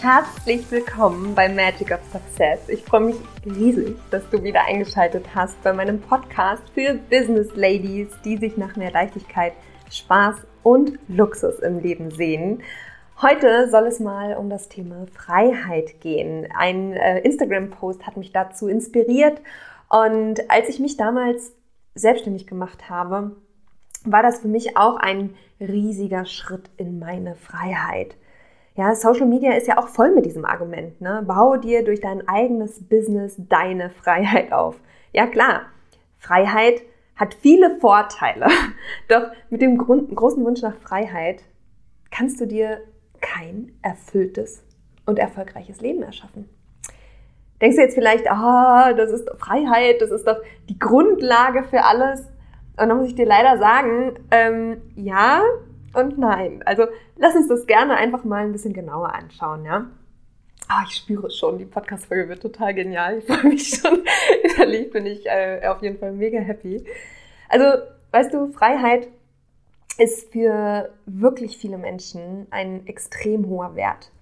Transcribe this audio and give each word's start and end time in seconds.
Herzlich 0.00 0.70
willkommen 0.70 1.34
bei 1.34 1.50
Magic 1.50 1.90
of 1.92 2.00
Success. 2.10 2.68
Ich 2.68 2.82
freue 2.82 3.00
mich 3.02 3.16
riesig, 3.44 3.96
dass 4.10 4.28
du 4.30 4.42
wieder 4.42 4.64
eingeschaltet 4.64 5.26
hast 5.34 5.62
bei 5.62 5.72
meinem 5.74 6.00
Podcast 6.00 6.62
für 6.72 6.94
Business 6.94 7.48
Ladies, 7.54 8.08
die 8.24 8.38
sich 8.38 8.56
nach 8.56 8.74
mehr 8.76 8.90
Leichtigkeit, 8.90 9.52
Spaß 9.90 10.36
und 10.62 10.98
Luxus 11.08 11.58
im 11.58 11.80
Leben 11.80 12.10
sehen. 12.10 12.62
Heute 13.20 13.68
soll 13.68 13.86
es 13.86 14.00
mal 14.00 14.34
um 14.36 14.48
das 14.48 14.68
Thema 14.68 15.06
Freiheit 15.12 16.00
gehen. 16.00 16.48
Ein 16.56 16.94
äh, 16.94 17.18
Instagram-Post 17.20 18.06
hat 18.06 18.16
mich 18.16 18.32
dazu 18.32 18.68
inspiriert 18.68 19.40
und 19.90 20.50
als 20.50 20.68
ich 20.68 20.80
mich 20.80 20.96
damals 20.96 21.52
selbstständig 21.98 22.46
gemacht 22.46 22.88
habe, 22.88 23.36
war 24.04 24.22
das 24.22 24.40
für 24.40 24.48
mich 24.48 24.76
auch 24.76 24.96
ein 24.96 25.34
riesiger 25.60 26.24
Schritt 26.24 26.70
in 26.76 26.98
meine 26.98 27.34
Freiheit. 27.34 28.16
Ja, 28.74 28.94
Social 28.94 29.26
Media 29.26 29.54
ist 29.54 29.66
ja 29.66 29.76
auch 29.78 29.88
voll 29.88 30.14
mit 30.14 30.24
diesem 30.24 30.44
Argument. 30.44 31.00
Ne? 31.00 31.24
Bau 31.26 31.56
dir 31.56 31.84
durch 31.84 32.00
dein 32.00 32.26
eigenes 32.28 32.88
Business 32.88 33.34
deine 33.36 33.90
Freiheit 33.90 34.52
auf. 34.52 34.80
Ja 35.12 35.26
klar, 35.26 35.62
Freiheit 36.16 36.82
hat 37.16 37.34
viele 37.34 37.78
Vorteile. 37.80 38.46
Doch 39.08 39.30
mit 39.50 39.62
dem 39.62 39.78
Grund, 39.78 40.14
großen 40.14 40.44
Wunsch 40.44 40.62
nach 40.62 40.76
Freiheit 40.76 41.42
kannst 42.10 42.40
du 42.40 42.46
dir 42.46 42.80
kein 43.20 43.72
erfülltes 43.82 44.64
und 45.06 45.18
erfolgreiches 45.18 45.80
Leben 45.80 46.02
erschaffen. 46.02 46.48
Denkst 47.60 47.76
du 47.76 47.82
jetzt 47.82 47.94
vielleicht, 47.94 48.30
ah, 48.30 48.92
das 48.92 49.10
ist 49.10 49.28
Freiheit, 49.38 50.00
das 50.00 50.10
ist 50.10 50.26
doch 50.26 50.38
die 50.68 50.78
Grundlage 50.78 51.64
für 51.64 51.84
alles. 51.84 52.20
Und 52.76 52.88
dann 52.88 52.98
muss 52.98 53.08
ich 53.08 53.16
dir 53.16 53.26
leider 53.26 53.58
sagen, 53.58 54.14
ähm, 54.30 54.80
ja, 54.94 55.42
und 55.94 56.18
nein. 56.18 56.62
Also 56.64 56.84
lass 57.16 57.34
uns 57.34 57.48
das 57.48 57.66
gerne 57.66 57.96
einfach 57.96 58.24
mal 58.24 58.44
ein 58.44 58.52
bisschen 58.52 58.72
genauer 58.72 59.12
anschauen, 59.12 59.64
ja. 59.64 59.86
Ah, 60.68 60.84
ich 60.86 60.96
spüre 60.96 61.30
schon, 61.30 61.58
die 61.58 61.64
Podcast-Folge 61.64 62.28
wird 62.28 62.42
total 62.42 62.74
genial. 62.74 63.18
Ich 63.18 63.24
freue 63.24 63.44
mich 63.44 63.68
schon. 63.68 64.04
Innerlich 64.42 64.90
bin 64.90 65.06
ich 65.06 65.26
äh, 65.26 65.66
auf 65.66 65.82
jeden 65.82 65.98
Fall 65.98 66.12
mega 66.12 66.38
happy. 66.38 66.84
Also, 67.48 67.82
weißt 68.12 68.34
du, 68.34 68.52
Freiheit 68.52 69.08
ist 69.96 70.30
für 70.30 70.90
wirklich 71.06 71.56
viele 71.56 71.78
Menschen 71.78 72.46
ein 72.50 72.86
extrem 72.86 73.48
hoher 73.48 73.74
Wert. 73.76 74.12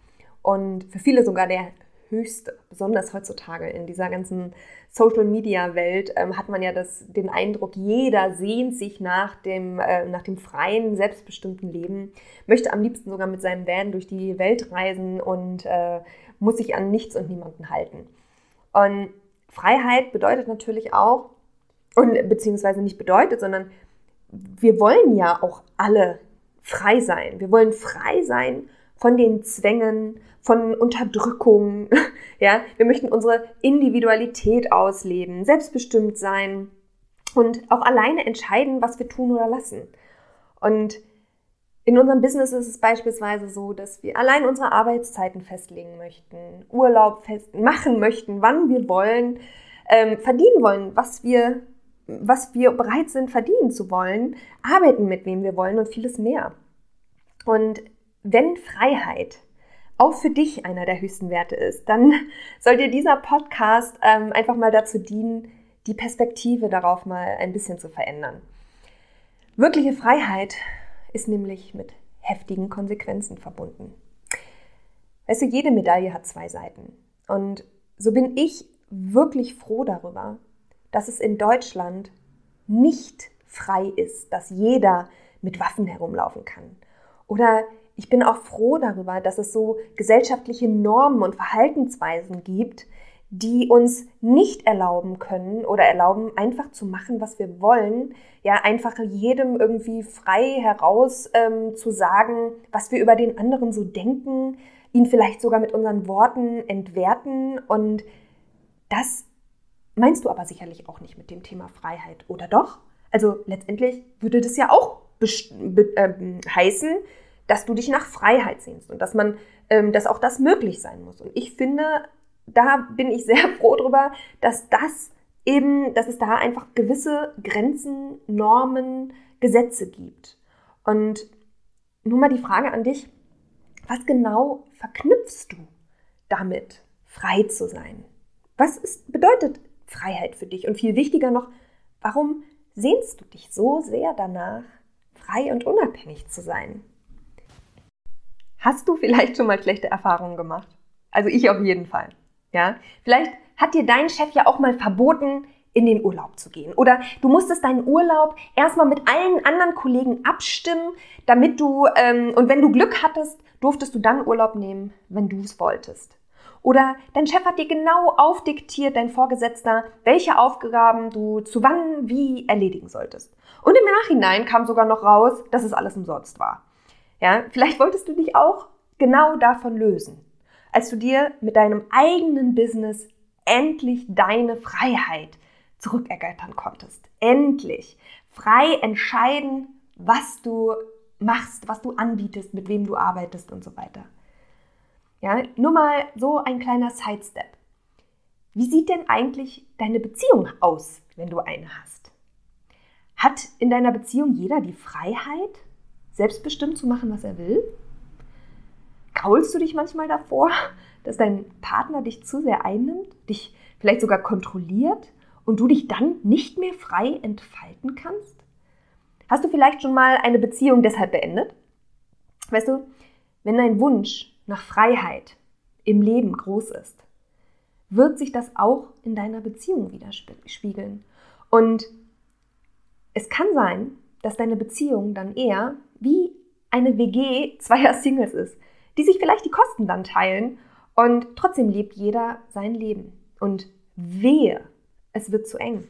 Und 0.40 0.84
für 0.84 1.00
viele 1.00 1.24
sogar 1.24 1.48
der 1.48 1.72
höchste, 2.10 2.58
besonders 2.70 3.12
heutzutage 3.14 3.68
in 3.68 3.86
dieser 3.86 4.08
ganzen 4.08 4.52
Social-Media-Welt 4.90 6.12
ähm, 6.16 6.36
hat 6.38 6.48
man 6.48 6.62
ja 6.62 6.72
das, 6.72 7.04
den 7.08 7.28
Eindruck, 7.28 7.76
jeder 7.76 8.34
sehnt 8.34 8.76
sich 8.76 9.00
nach 9.00 9.34
dem, 9.42 9.78
äh, 9.78 10.06
nach 10.06 10.22
dem 10.22 10.38
freien, 10.38 10.96
selbstbestimmten 10.96 11.72
Leben, 11.72 12.12
möchte 12.46 12.72
am 12.72 12.82
liebsten 12.82 13.10
sogar 13.10 13.26
mit 13.26 13.42
seinem 13.42 13.66
Van 13.66 13.92
durch 13.92 14.06
die 14.06 14.38
Welt 14.38 14.72
reisen 14.72 15.20
und 15.20 15.66
äh, 15.66 16.00
muss 16.38 16.56
sich 16.56 16.74
an 16.74 16.90
nichts 16.90 17.16
und 17.16 17.28
niemanden 17.28 17.70
halten. 17.70 18.06
Und 18.72 19.10
Freiheit 19.48 20.12
bedeutet 20.12 20.48
natürlich 20.48 20.92
auch, 20.92 21.30
und 21.94 22.28
beziehungsweise 22.28 22.82
nicht 22.82 22.98
bedeutet, 22.98 23.40
sondern 23.40 23.70
wir 24.30 24.78
wollen 24.78 25.16
ja 25.16 25.42
auch 25.42 25.62
alle 25.76 26.18
frei 26.62 27.00
sein. 27.00 27.40
Wir 27.40 27.50
wollen 27.50 27.72
frei 27.72 28.22
sein 28.22 28.68
von 28.96 29.16
den 29.16 29.42
Zwängen, 29.44 30.20
von 30.46 30.74
Unterdrückung. 30.74 31.90
Ja, 32.38 32.60
wir 32.76 32.84
möchten 32.84 33.08
unsere 33.08 33.44
Individualität 33.62 34.70
ausleben, 34.70 35.46
selbstbestimmt 35.46 36.18
sein 36.18 36.70
und 37.34 37.62
auch 37.70 37.80
alleine 37.80 38.26
entscheiden, 38.26 38.82
was 38.82 38.98
wir 38.98 39.08
tun 39.08 39.32
oder 39.32 39.48
lassen. 39.48 39.88
Und 40.60 40.98
in 41.86 41.96
unserem 41.96 42.20
Business 42.20 42.52
ist 42.52 42.68
es 42.68 42.78
beispielsweise 42.78 43.48
so, 43.48 43.72
dass 43.72 44.02
wir 44.02 44.18
allein 44.18 44.44
unsere 44.44 44.70
Arbeitszeiten 44.72 45.40
festlegen 45.40 45.96
möchten, 45.96 46.66
Urlaub 46.68 47.24
fest 47.24 47.54
machen 47.54 48.00
möchten, 48.00 48.42
wann 48.42 48.68
wir 48.68 48.86
wollen, 48.86 49.40
ähm, 49.88 50.18
verdienen 50.18 50.60
wollen, 50.62 50.94
was 50.94 51.24
wir, 51.24 51.62
was 52.06 52.52
wir 52.52 52.72
bereit 52.72 53.08
sind, 53.08 53.30
verdienen 53.30 53.70
zu 53.70 53.90
wollen, 53.90 54.36
arbeiten 54.62 55.06
mit 55.06 55.24
wem 55.24 55.42
wir 55.42 55.56
wollen 55.56 55.78
und 55.78 55.88
vieles 55.88 56.18
mehr. 56.18 56.52
Und 57.46 57.80
wenn 58.22 58.58
Freiheit 58.58 59.38
auch 59.98 60.14
für 60.14 60.30
dich 60.30 60.66
einer 60.66 60.86
der 60.86 61.00
höchsten 61.00 61.30
Werte 61.30 61.56
ist, 61.56 61.88
dann 61.88 62.12
soll 62.60 62.76
dir 62.76 62.90
dieser 62.90 63.16
Podcast 63.16 63.98
ähm, 64.02 64.32
einfach 64.32 64.56
mal 64.56 64.70
dazu 64.70 64.98
dienen, 64.98 65.50
die 65.86 65.94
Perspektive 65.94 66.68
darauf 66.68 67.06
mal 67.06 67.36
ein 67.38 67.52
bisschen 67.52 67.78
zu 67.78 67.88
verändern. 67.88 68.40
Wirkliche 69.56 69.92
Freiheit 69.92 70.56
ist 71.12 71.28
nämlich 71.28 71.74
mit 71.74 71.92
heftigen 72.20 72.68
Konsequenzen 72.68 73.38
verbunden. 73.38 73.94
Weißt 75.26 75.42
du, 75.42 75.46
jede 75.46 75.70
Medaille 75.70 76.12
hat 76.12 76.26
zwei 76.26 76.48
Seiten. 76.48 76.92
Und 77.28 77.64
so 77.98 78.12
bin 78.12 78.36
ich 78.36 78.66
wirklich 78.90 79.54
froh 79.54 79.84
darüber, 79.84 80.38
dass 80.90 81.08
es 81.08 81.20
in 81.20 81.38
Deutschland 81.38 82.10
nicht 82.66 83.30
frei 83.46 83.86
ist, 83.96 84.32
dass 84.32 84.50
jeder 84.50 85.08
mit 85.40 85.58
Waffen 85.60 85.86
herumlaufen 85.86 86.44
kann. 86.44 86.76
Oder 87.26 87.64
ich 87.96 88.08
bin 88.10 88.22
auch 88.22 88.36
froh 88.36 88.78
darüber, 88.78 89.20
dass 89.20 89.38
es 89.38 89.52
so 89.52 89.78
gesellschaftliche 89.96 90.68
Normen 90.68 91.22
und 91.22 91.34
Verhaltensweisen 91.34 92.44
gibt, 92.44 92.86
die 93.30 93.68
uns 93.68 94.06
nicht 94.20 94.66
erlauben 94.66 95.18
können 95.18 95.64
oder 95.64 95.84
erlauben, 95.84 96.30
einfach 96.36 96.70
zu 96.70 96.86
machen, 96.86 97.20
was 97.20 97.38
wir 97.38 97.60
wollen. 97.60 98.14
Ja, 98.42 98.60
einfach 98.62 98.98
jedem 98.98 99.58
irgendwie 99.58 100.02
frei 100.02 100.60
heraus 100.60 101.28
ähm, 101.34 101.74
zu 101.74 101.90
sagen, 101.90 102.52
was 102.70 102.92
wir 102.92 103.00
über 103.00 103.16
den 103.16 103.38
anderen 103.38 103.72
so 103.72 103.82
denken, 103.82 104.58
ihn 104.92 105.06
vielleicht 105.06 105.40
sogar 105.40 105.58
mit 105.58 105.72
unseren 105.72 106.06
Worten 106.06 106.68
entwerten. 106.68 107.58
Und 107.66 108.04
das 108.88 109.24
meinst 109.96 110.24
du 110.24 110.30
aber 110.30 110.44
sicherlich 110.44 110.88
auch 110.88 111.00
nicht 111.00 111.18
mit 111.18 111.30
dem 111.30 111.42
Thema 111.42 111.68
Freiheit, 111.68 112.24
oder 112.28 112.46
doch? 112.46 112.78
Also 113.10 113.36
letztendlich 113.46 114.02
würde 114.20 114.40
das 114.40 114.56
ja 114.56 114.70
auch 114.70 115.00
äh, 115.20 116.12
heißen, 116.54 116.96
dass 117.46 117.64
du 117.64 117.74
dich 117.74 117.88
nach 117.88 118.06
Freiheit 118.06 118.62
sehnst 118.62 118.90
und 118.90 119.00
dass 119.00 119.14
man, 119.14 119.38
ähm, 119.70 119.92
dass 119.92 120.06
auch 120.06 120.18
das 120.18 120.38
möglich 120.38 120.80
sein 120.80 121.02
muss. 121.04 121.20
Und 121.20 121.30
ich 121.34 121.54
finde, 121.54 121.82
da 122.46 122.88
bin 122.96 123.10
ich 123.10 123.24
sehr 123.24 123.48
froh 123.58 123.76
drüber, 123.76 124.12
dass 124.40 124.68
das 124.68 125.10
eben, 125.44 125.94
dass 125.94 126.08
es 126.08 126.18
da 126.18 126.34
einfach 126.34 126.66
gewisse 126.74 127.34
Grenzen, 127.42 128.20
Normen, 128.26 129.12
Gesetze 129.40 129.88
gibt. 129.90 130.38
Und 130.84 131.26
nun 132.04 132.20
mal 132.20 132.28
die 132.28 132.38
Frage 132.38 132.72
an 132.72 132.84
dich, 132.84 133.08
was 133.88 134.04
genau 134.06 134.64
verknüpfst 134.78 135.48
du 135.50 135.56
damit, 136.28 136.82
frei 137.04 137.44
zu 137.44 137.68
sein? 137.68 138.04
Was 138.56 138.76
ist, 138.76 139.10
bedeutet 139.10 139.60
Freiheit 139.86 140.34
für 140.34 140.46
dich? 140.46 140.66
Und 140.66 140.78
viel 140.78 140.96
wichtiger 140.96 141.30
noch, 141.30 141.48
warum 142.00 142.42
sehnst 142.74 143.20
du 143.20 143.24
dich 143.26 143.48
so 143.52 143.80
sehr 143.80 144.14
danach, 144.14 144.64
frei 145.14 145.52
und 145.52 145.64
unabhängig 145.64 146.28
zu 146.28 146.42
sein? 146.42 146.82
Hast 148.58 148.88
du 148.88 148.96
vielleicht 148.96 149.36
schon 149.36 149.46
mal 149.46 149.62
schlechte 149.62 149.90
Erfahrungen 149.90 150.36
gemacht? 150.36 150.68
Also 151.10 151.28
ich 151.28 151.48
auf 151.48 151.62
jeden 151.62 151.86
Fall. 151.86 152.10
Ja, 152.52 152.76
vielleicht 153.04 153.32
hat 153.56 153.74
dir 153.74 153.86
dein 153.86 154.08
Chef 154.08 154.32
ja 154.32 154.46
auch 154.46 154.58
mal 154.58 154.74
verboten, 154.74 155.46
in 155.76 155.84
den 155.84 156.02
Urlaub 156.02 156.38
zu 156.38 156.48
gehen. 156.48 156.72
Oder 156.72 157.00
du 157.20 157.28
musstest 157.28 157.62
deinen 157.62 157.86
Urlaub 157.86 158.34
erstmal 158.54 158.86
mit 158.86 159.02
allen 159.06 159.44
anderen 159.44 159.74
Kollegen 159.74 160.24
abstimmen, 160.24 160.94
damit 161.26 161.60
du, 161.60 161.86
ähm, 161.96 162.32
und 162.34 162.48
wenn 162.48 162.62
du 162.62 162.72
Glück 162.72 163.02
hattest, 163.02 163.38
durftest 163.60 163.94
du 163.94 163.98
dann 163.98 164.26
Urlaub 164.26 164.54
nehmen, 164.54 164.94
wenn 165.10 165.28
du 165.28 165.38
es 165.40 165.60
wolltest. 165.60 166.16
Oder 166.62 166.96
dein 167.12 167.26
Chef 167.26 167.44
hat 167.44 167.58
dir 167.58 167.68
genau 167.68 168.14
aufdiktiert, 168.16 168.96
dein 168.96 169.10
Vorgesetzter, 169.10 169.84
welche 170.02 170.38
Aufgaben 170.38 171.10
du 171.10 171.40
zu 171.40 171.62
wann 171.62 172.08
wie 172.08 172.48
erledigen 172.48 172.88
solltest. 172.88 173.36
Und 173.62 173.76
im 173.76 173.84
Nachhinein 173.84 174.46
kam 174.46 174.66
sogar 174.66 174.86
noch 174.86 175.04
raus, 175.04 175.44
dass 175.50 175.62
es 175.62 175.74
alles 175.74 175.96
umsonst 175.96 176.40
war. 176.40 176.62
Ja, 177.20 177.44
vielleicht 177.50 177.80
wolltest 177.80 178.08
du 178.08 178.14
dich 178.14 178.36
auch 178.36 178.68
genau 178.98 179.36
davon 179.36 179.76
lösen, 179.76 180.24
als 180.72 180.90
du 180.90 180.96
dir 180.96 181.32
mit 181.40 181.56
deinem 181.56 181.84
eigenen 181.90 182.54
Business 182.54 183.08
endlich 183.44 184.04
deine 184.08 184.56
Freiheit 184.56 185.38
zurückergattern 185.78 186.56
konntest. 186.56 187.08
Endlich 187.20 187.98
frei 188.30 188.74
entscheiden, 188.82 189.68
was 189.96 190.42
du 190.42 190.74
machst, 191.18 191.68
was 191.68 191.80
du 191.80 191.92
anbietest, 191.92 192.52
mit 192.52 192.68
wem 192.68 192.86
du 192.86 192.96
arbeitest 192.96 193.52
und 193.52 193.64
so 193.64 193.76
weiter. 193.76 194.04
Ja, 195.22 195.42
nur 195.56 195.72
mal 195.72 196.04
so 196.14 196.38
ein 196.38 196.58
kleiner 196.58 196.90
Sidestep. 196.90 197.56
Wie 198.52 198.70
sieht 198.70 198.88
denn 198.88 199.08
eigentlich 199.08 199.66
deine 199.78 200.00
Beziehung 200.00 200.48
aus, 200.60 201.00
wenn 201.16 201.28
du 201.28 201.38
eine 201.38 201.68
hast? 201.80 202.10
Hat 203.16 203.48
in 203.58 203.70
deiner 203.70 203.92
Beziehung 203.92 204.32
jeder 204.34 204.60
die 204.60 204.74
Freiheit, 204.74 205.58
selbstbestimmt 206.16 206.78
zu 206.78 206.86
machen, 206.86 207.10
was 207.10 207.24
er 207.24 207.36
will? 207.36 207.62
Graulst 209.14 209.54
du 209.54 209.58
dich 209.58 209.74
manchmal 209.74 210.08
davor, 210.08 210.50
dass 211.04 211.16
dein 211.16 211.44
Partner 211.60 212.02
dich 212.02 212.24
zu 212.24 212.42
sehr 212.42 212.64
einnimmt, 212.64 213.08
dich 213.28 213.54
vielleicht 213.78 214.00
sogar 214.00 214.22
kontrolliert 214.22 215.12
und 215.44 215.60
du 215.60 215.68
dich 215.68 215.88
dann 215.88 216.16
nicht 216.22 216.58
mehr 216.58 216.72
frei 216.72 217.18
entfalten 217.22 217.94
kannst? 217.94 218.34
Hast 219.28 219.44
du 219.44 219.48
vielleicht 219.48 219.82
schon 219.82 219.92
mal 219.92 220.16
eine 220.16 220.38
Beziehung 220.38 220.82
deshalb 220.82 221.12
beendet? 221.12 221.54
Weißt 222.50 222.68
du, 222.68 222.86
wenn 223.44 223.58
dein 223.58 223.78
Wunsch 223.78 224.34
nach 224.46 224.62
Freiheit 224.62 225.36
im 225.84 226.00
Leben 226.00 226.32
groß 226.32 226.70
ist, 226.70 226.96
wird 227.90 228.18
sich 228.18 228.32
das 228.32 228.50
auch 228.54 228.88
in 229.02 229.14
deiner 229.14 229.40
Beziehung 229.40 229.92
widerspiegeln. 229.92 231.04
Und 231.50 231.84
es 233.14 233.28
kann 233.28 233.46
sein, 233.54 233.98
dass 234.26 234.36
deine 234.36 234.56
Beziehung 234.56 235.14
dann 235.14 235.36
eher 235.36 235.76
wie 236.00 236.32
eine 236.72 236.98
WG 236.98 237.58
zweier 237.58 237.94
Singles 238.02 238.34
ist, 238.34 238.58
die 238.98 239.04
sich 239.04 239.18
vielleicht 239.20 239.44
die 239.44 239.52
Kosten 239.52 239.86
dann 239.86 240.02
teilen 240.02 240.58
und 240.96 241.36
trotzdem 241.36 241.68
lebt 241.68 241.94
jeder 241.94 242.38
sein 242.48 242.74
Leben. 242.74 243.12
Und 243.38 243.68
wehe, 243.94 244.62
es 245.12 245.30
wird 245.30 245.46
zu 245.46 245.58
eng. 245.58 245.86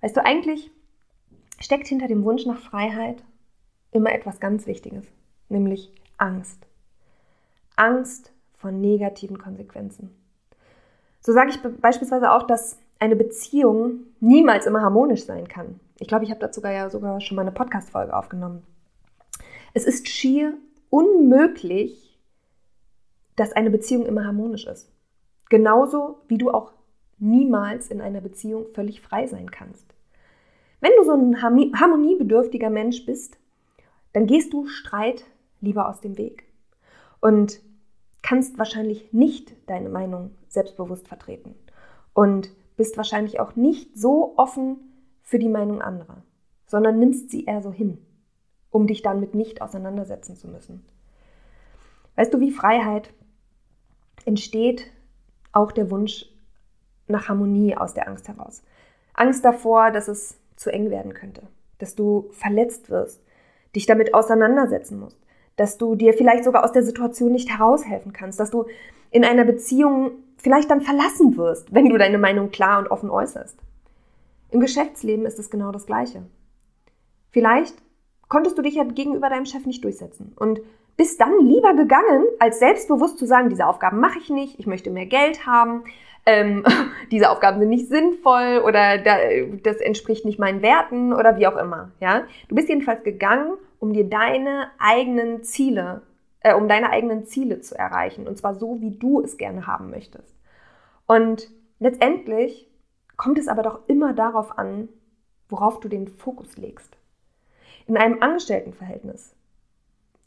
Weißt 0.00 0.16
du, 0.16 0.24
eigentlich 0.24 0.72
steckt 1.60 1.86
hinter 1.86 2.08
dem 2.08 2.24
Wunsch 2.24 2.46
nach 2.46 2.58
Freiheit 2.58 3.22
immer 3.92 4.12
etwas 4.12 4.40
ganz 4.40 4.66
Wichtiges, 4.66 5.06
nämlich 5.48 5.92
Angst. 6.18 6.66
Angst 7.76 8.32
vor 8.56 8.72
negativen 8.72 9.38
Konsequenzen. 9.38 10.10
So 11.20 11.32
sage 11.32 11.50
ich 11.50 11.62
beispielsweise 11.80 12.32
auch, 12.32 12.42
dass 12.42 12.80
eine 12.98 13.14
Beziehung 13.14 14.00
niemals 14.18 14.66
immer 14.66 14.82
harmonisch 14.82 15.24
sein 15.24 15.46
kann. 15.46 15.78
Ich 15.98 16.08
glaube, 16.08 16.24
ich 16.24 16.30
habe 16.30 16.40
dazu 16.40 16.60
sogar 16.60 16.72
ja 16.72 16.90
sogar 16.90 17.20
schon 17.20 17.36
mal 17.36 17.42
eine 17.42 17.52
Podcast-Folge 17.52 18.16
aufgenommen. 18.16 18.64
Es 19.74 19.84
ist 19.84 20.08
schier 20.08 20.54
unmöglich, 20.90 22.18
dass 23.36 23.52
eine 23.52 23.70
Beziehung 23.70 24.06
immer 24.06 24.24
harmonisch 24.24 24.66
ist. 24.66 24.90
Genauso 25.50 26.20
wie 26.28 26.38
du 26.38 26.50
auch 26.50 26.72
niemals 27.18 27.88
in 27.88 28.00
einer 28.00 28.20
Beziehung 28.20 28.66
völlig 28.74 29.00
frei 29.00 29.26
sein 29.26 29.50
kannst. 29.50 29.86
Wenn 30.80 30.92
du 30.98 31.04
so 31.04 31.12
ein 31.12 31.42
harmoniebedürftiger 31.42 32.70
Mensch 32.70 33.06
bist, 33.06 33.38
dann 34.12 34.26
gehst 34.26 34.52
du 34.52 34.66
Streit 34.66 35.24
lieber 35.60 35.88
aus 35.88 36.00
dem 36.00 36.18
Weg 36.18 36.44
und 37.20 37.60
kannst 38.22 38.58
wahrscheinlich 38.58 39.12
nicht 39.12 39.54
deine 39.68 39.88
Meinung 39.88 40.32
selbstbewusst 40.48 41.08
vertreten 41.08 41.54
und 42.12 42.50
bist 42.76 42.96
wahrscheinlich 42.96 43.40
auch 43.40 43.56
nicht 43.56 43.96
so 43.96 44.34
offen 44.36 44.78
für 45.24 45.38
die 45.38 45.48
Meinung 45.48 45.82
anderer, 45.82 46.22
sondern 46.66 46.98
nimmst 47.00 47.30
sie 47.30 47.46
eher 47.46 47.62
so 47.62 47.72
hin, 47.72 47.98
um 48.70 48.86
dich 48.86 49.02
damit 49.02 49.34
nicht 49.34 49.62
auseinandersetzen 49.62 50.36
zu 50.36 50.46
müssen. 50.46 50.84
Weißt 52.14 52.32
du, 52.32 52.38
wie 52.38 52.52
Freiheit 52.52 53.12
entsteht 54.24 54.86
auch 55.50 55.72
der 55.72 55.90
Wunsch 55.90 56.26
nach 57.08 57.28
Harmonie 57.28 57.76
aus 57.76 57.94
der 57.94 58.06
Angst 58.06 58.28
heraus. 58.28 58.62
Angst 59.14 59.44
davor, 59.44 59.90
dass 59.90 60.08
es 60.08 60.38
zu 60.56 60.70
eng 60.70 60.90
werden 60.90 61.14
könnte, 61.14 61.42
dass 61.78 61.94
du 61.94 62.28
verletzt 62.30 62.90
wirst, 62.90 63.22
dich 63.74 63.86
damit 63.86 64.14
auseinandersetzen 64.14 65.00
musst, 65.00 65.18
dass 65.56 65.78
du 65.78 65.94
dir 65.94 66.12
vielleicht 66.12 66.44
sogar 66.44 66.64
aus 66.64 66.72
der 66.72 66.82
Situation 66.82 67.32
nicht 67.32 67.50
heraushelfen 67.50 68.12
kannst, 68.12 68.38
dass 68.38 68.50
du 68.50 68.66
in 69.10 69.24
einer 69.24 69.44
Beziehung 69.44 70.12
vielleicht 70.36 70.70
dann 70.70 70.80
verlassen 70.80 71.36
wirst, 71.36 71.72
wenn 71.74 71.88
du 71.88 71.96
deine 71.96 72.18
Meinung 72.18 72.50
klar 72.50 72.78
und 72.78 72.88
offen 72.88 73.10
äußerst. 73.10 73.58
Im 74.54 74.60
Geschäftsleben 74.60 75.26
ist 75.26 75.40
es 75.40 75.50
genau 75.50 75.72
das 75.72 75.84
Gleiche. 75.84 76.22
Vielleicht 77.32 77.74
konntest 78.28 78.56
du 78.56 78.62
dich 78.62 78.76
ja 78.76 78.84
gegenüber 78.84 79.28
deinem 79.28 79.46
Chef 79.46 79.66
nicht 79.66 79.82
durchsetzen 79.82 80.32
und 80.36 80.60
bist 80.96 81.20
dann 81.20 81.40
lieber 81.40 81.74
gegangen, 81.74 82.24
als 82.38 82.60
selbstbewusst 82.60 83.18
zu 83.18 83.26
sagen, 83.26 83.48
diese 83.48 83.66
Aufgaben 83.66 83.98
mache 83.98 84.20
ich 84.20 84.30
nicht, 84.30 84.60
ich 84.60 84.68
möchte 84.68 84.92
mehr 84.92 85.06
Geld 85.06 85.44
haben, 85.44 85.82
ähm, 86.24 86.62
diese 87.10 87.30
Aufgaben 87.30 87.58
sind 87.58 87.68
nicht 87.68 87.88
sinnvoll 87.88 88.62
oder 88.64 88.98
da, 88.98 89.16
das 89.64 89.78
entspricht 89.78 90.24
nicht 90.24 90.38
meinen 90.38 90.62
Werten 90.62 91.12
oder 91.12 91.36
wie 91.36 91.48
auch 91.48 91.56
immer. 91.56 91.90
Ja? 91.98 92.22
Du 92.48 92.54
bist 92.54 92.68
jedenfalls 92.68 93.02
gegangen, 93.02 93.54
um 93.80 93.92
dir 93.92 94.04
deine 94.04 94.68
eigenen 94.78 95.42
Ziele, 95.42 96.02
äh, 96.38 96.54
um 96.54 96.68
deine 96.68 96.90
eigenen 96.90 97.26
Ziele 97.26 97.60
zu 97.60 97.76
erreichen 97.76 98.28
und 98.28 98.38
zwar 98.38 98.54
so, 98.54 98.80
wie 98.80 98.96
du 98.96 99.20
es 99.20 99.36
gerne 99.36 99.66
haben 99.66 99.90
möchtest. 99.90 100.32
Und 101.08 101.50
letztendlich 101.80 102.70
kommt 103.16 103.38
es 103.38 103.48
aber 103.48 103.62
doch 103.62 103.80
immer 103.86 104.12
darauf 104.12 104.58
an, 104.58 104.88
worauf 105.48 105.80
du 105.80 105.88
den 105.88 106.08
Fokus 106.08 106.56
legst. 106.56 106.96
In 107.86 107.96
einem 107.96 108.22
Angestelltenverhältnis 108.22 109.34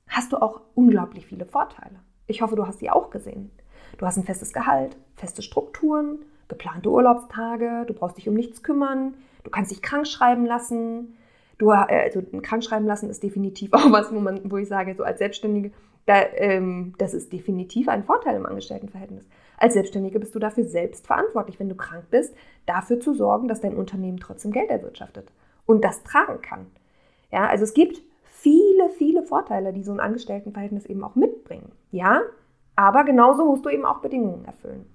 hast 0.08 0.32
du 0.32 0.38
auch 0.38 0.62
unglaublich 0.76 1.26
viele 1.26 1.46
Vorteile. 1.46 2.00
Ich 2.28 2.42
hoffe, 2.42 2.56
du 2.56 2.68
hast 2.68 2.80
sie 2.80 2.90
auch 2.90 3.10
gesehen. 3.10 3.52
Du 3.98 4.06
hast 4.06 4.18
ein 4.18 4.24
festes 4.24 4.54
Gehalt, 4.54 4.96
feste 5.16 5.42
Strukturen, 5.42 6.20
geplante 6.48 6.90
Urlaubstage, 6.90 7.86
du 7.88 7.94
brauchst 7.94 8.18
dich 8.18 8.30
um 8.30 8.36
nichts 8.36 8.64
kümmern, 8.64 9.16
du 9.44 9.50
kannst 9.50 9.72
dich 9.72 9.82
krank 9.82 10.08
schreiben 10.08 10.46
lassen. 10.46 11.18
Du, 11.58 11.72
äh, 11.72 12.04
also 12.04 12.22
krank 12.42 12.64
schreiben 12.64 12.86
lassen 12.86 13.10
ist 13.10 13.24
definitiv 13.24 13.74
auch 13.74 13.92
was, 13.92 14.14
wo, 14.14 14.20
man, 14.20 14.52
wo 14.52 14.58
ich 14.58 14.68
sage, 14.68 14.94
so 14.96 15.04
als 15.04 15.20
Selbstständige, 15.20 15.72
da, 16.06 16.22
ähm, 16.36 16.94
das 17.00 17.14
ist 17.14 17.34
definitiv 17.34 17.90
ein 17.90 18.04
Vorteil 18.04 18.36
im 18.36 18.46
Angestelltenverhältnis. 18.46 19.26
Als 19.58 19.74
Selbstständige 19.74 20.20
bist 20.20 20.36
du 20.36 20.40
dafür 20.40 20.64
selbst 20.64 21.08
verantwortlich, 21.08 21.60
wenn 21.60 21.70
du 21.70 21.76
krank 21.76 22.06
bist, 22.12 22.36
dafür 22.66 23.00
zu 23.00 23.14
sorgen, 23.14 23.48
dass 23.48 23.62
dein 23.62 23.76
Unternehmen 23.76 24.20
trotzdem 24.20 24.52
Geld 24.52 24.70
erwirtschaftet 24.70 25.32
und 25.66 25.84
das 25.84 26.04
tragen 26.04 26.42
kann. 26.42 26.68
Ja, 27.32 27.48
also 27.48 27.64
es 27.64 27.74
gibt 27.74 28.02
viele, 28.24 28.90
viele 28.98 29.24
Vorteile, 29.24 29.74
die 29.74 29.84
so 29.84 29.92
ein 29.92 30.00
Angestelltenverhältnis 30.00 30.86
eben 30.86 31.04
auch 31.04 31.16
mitbringen. 31.16 31.72
Ja, 31.92 32.22
aber 32.76 33.04
genauso 33.04 33.46
musst 33.46 33.66
du 33.66 33.70
eben 33.70 33.86
auch 33.86 34.00
Bedingungen 34.00 34.46
erfüllen. 34.46 34.86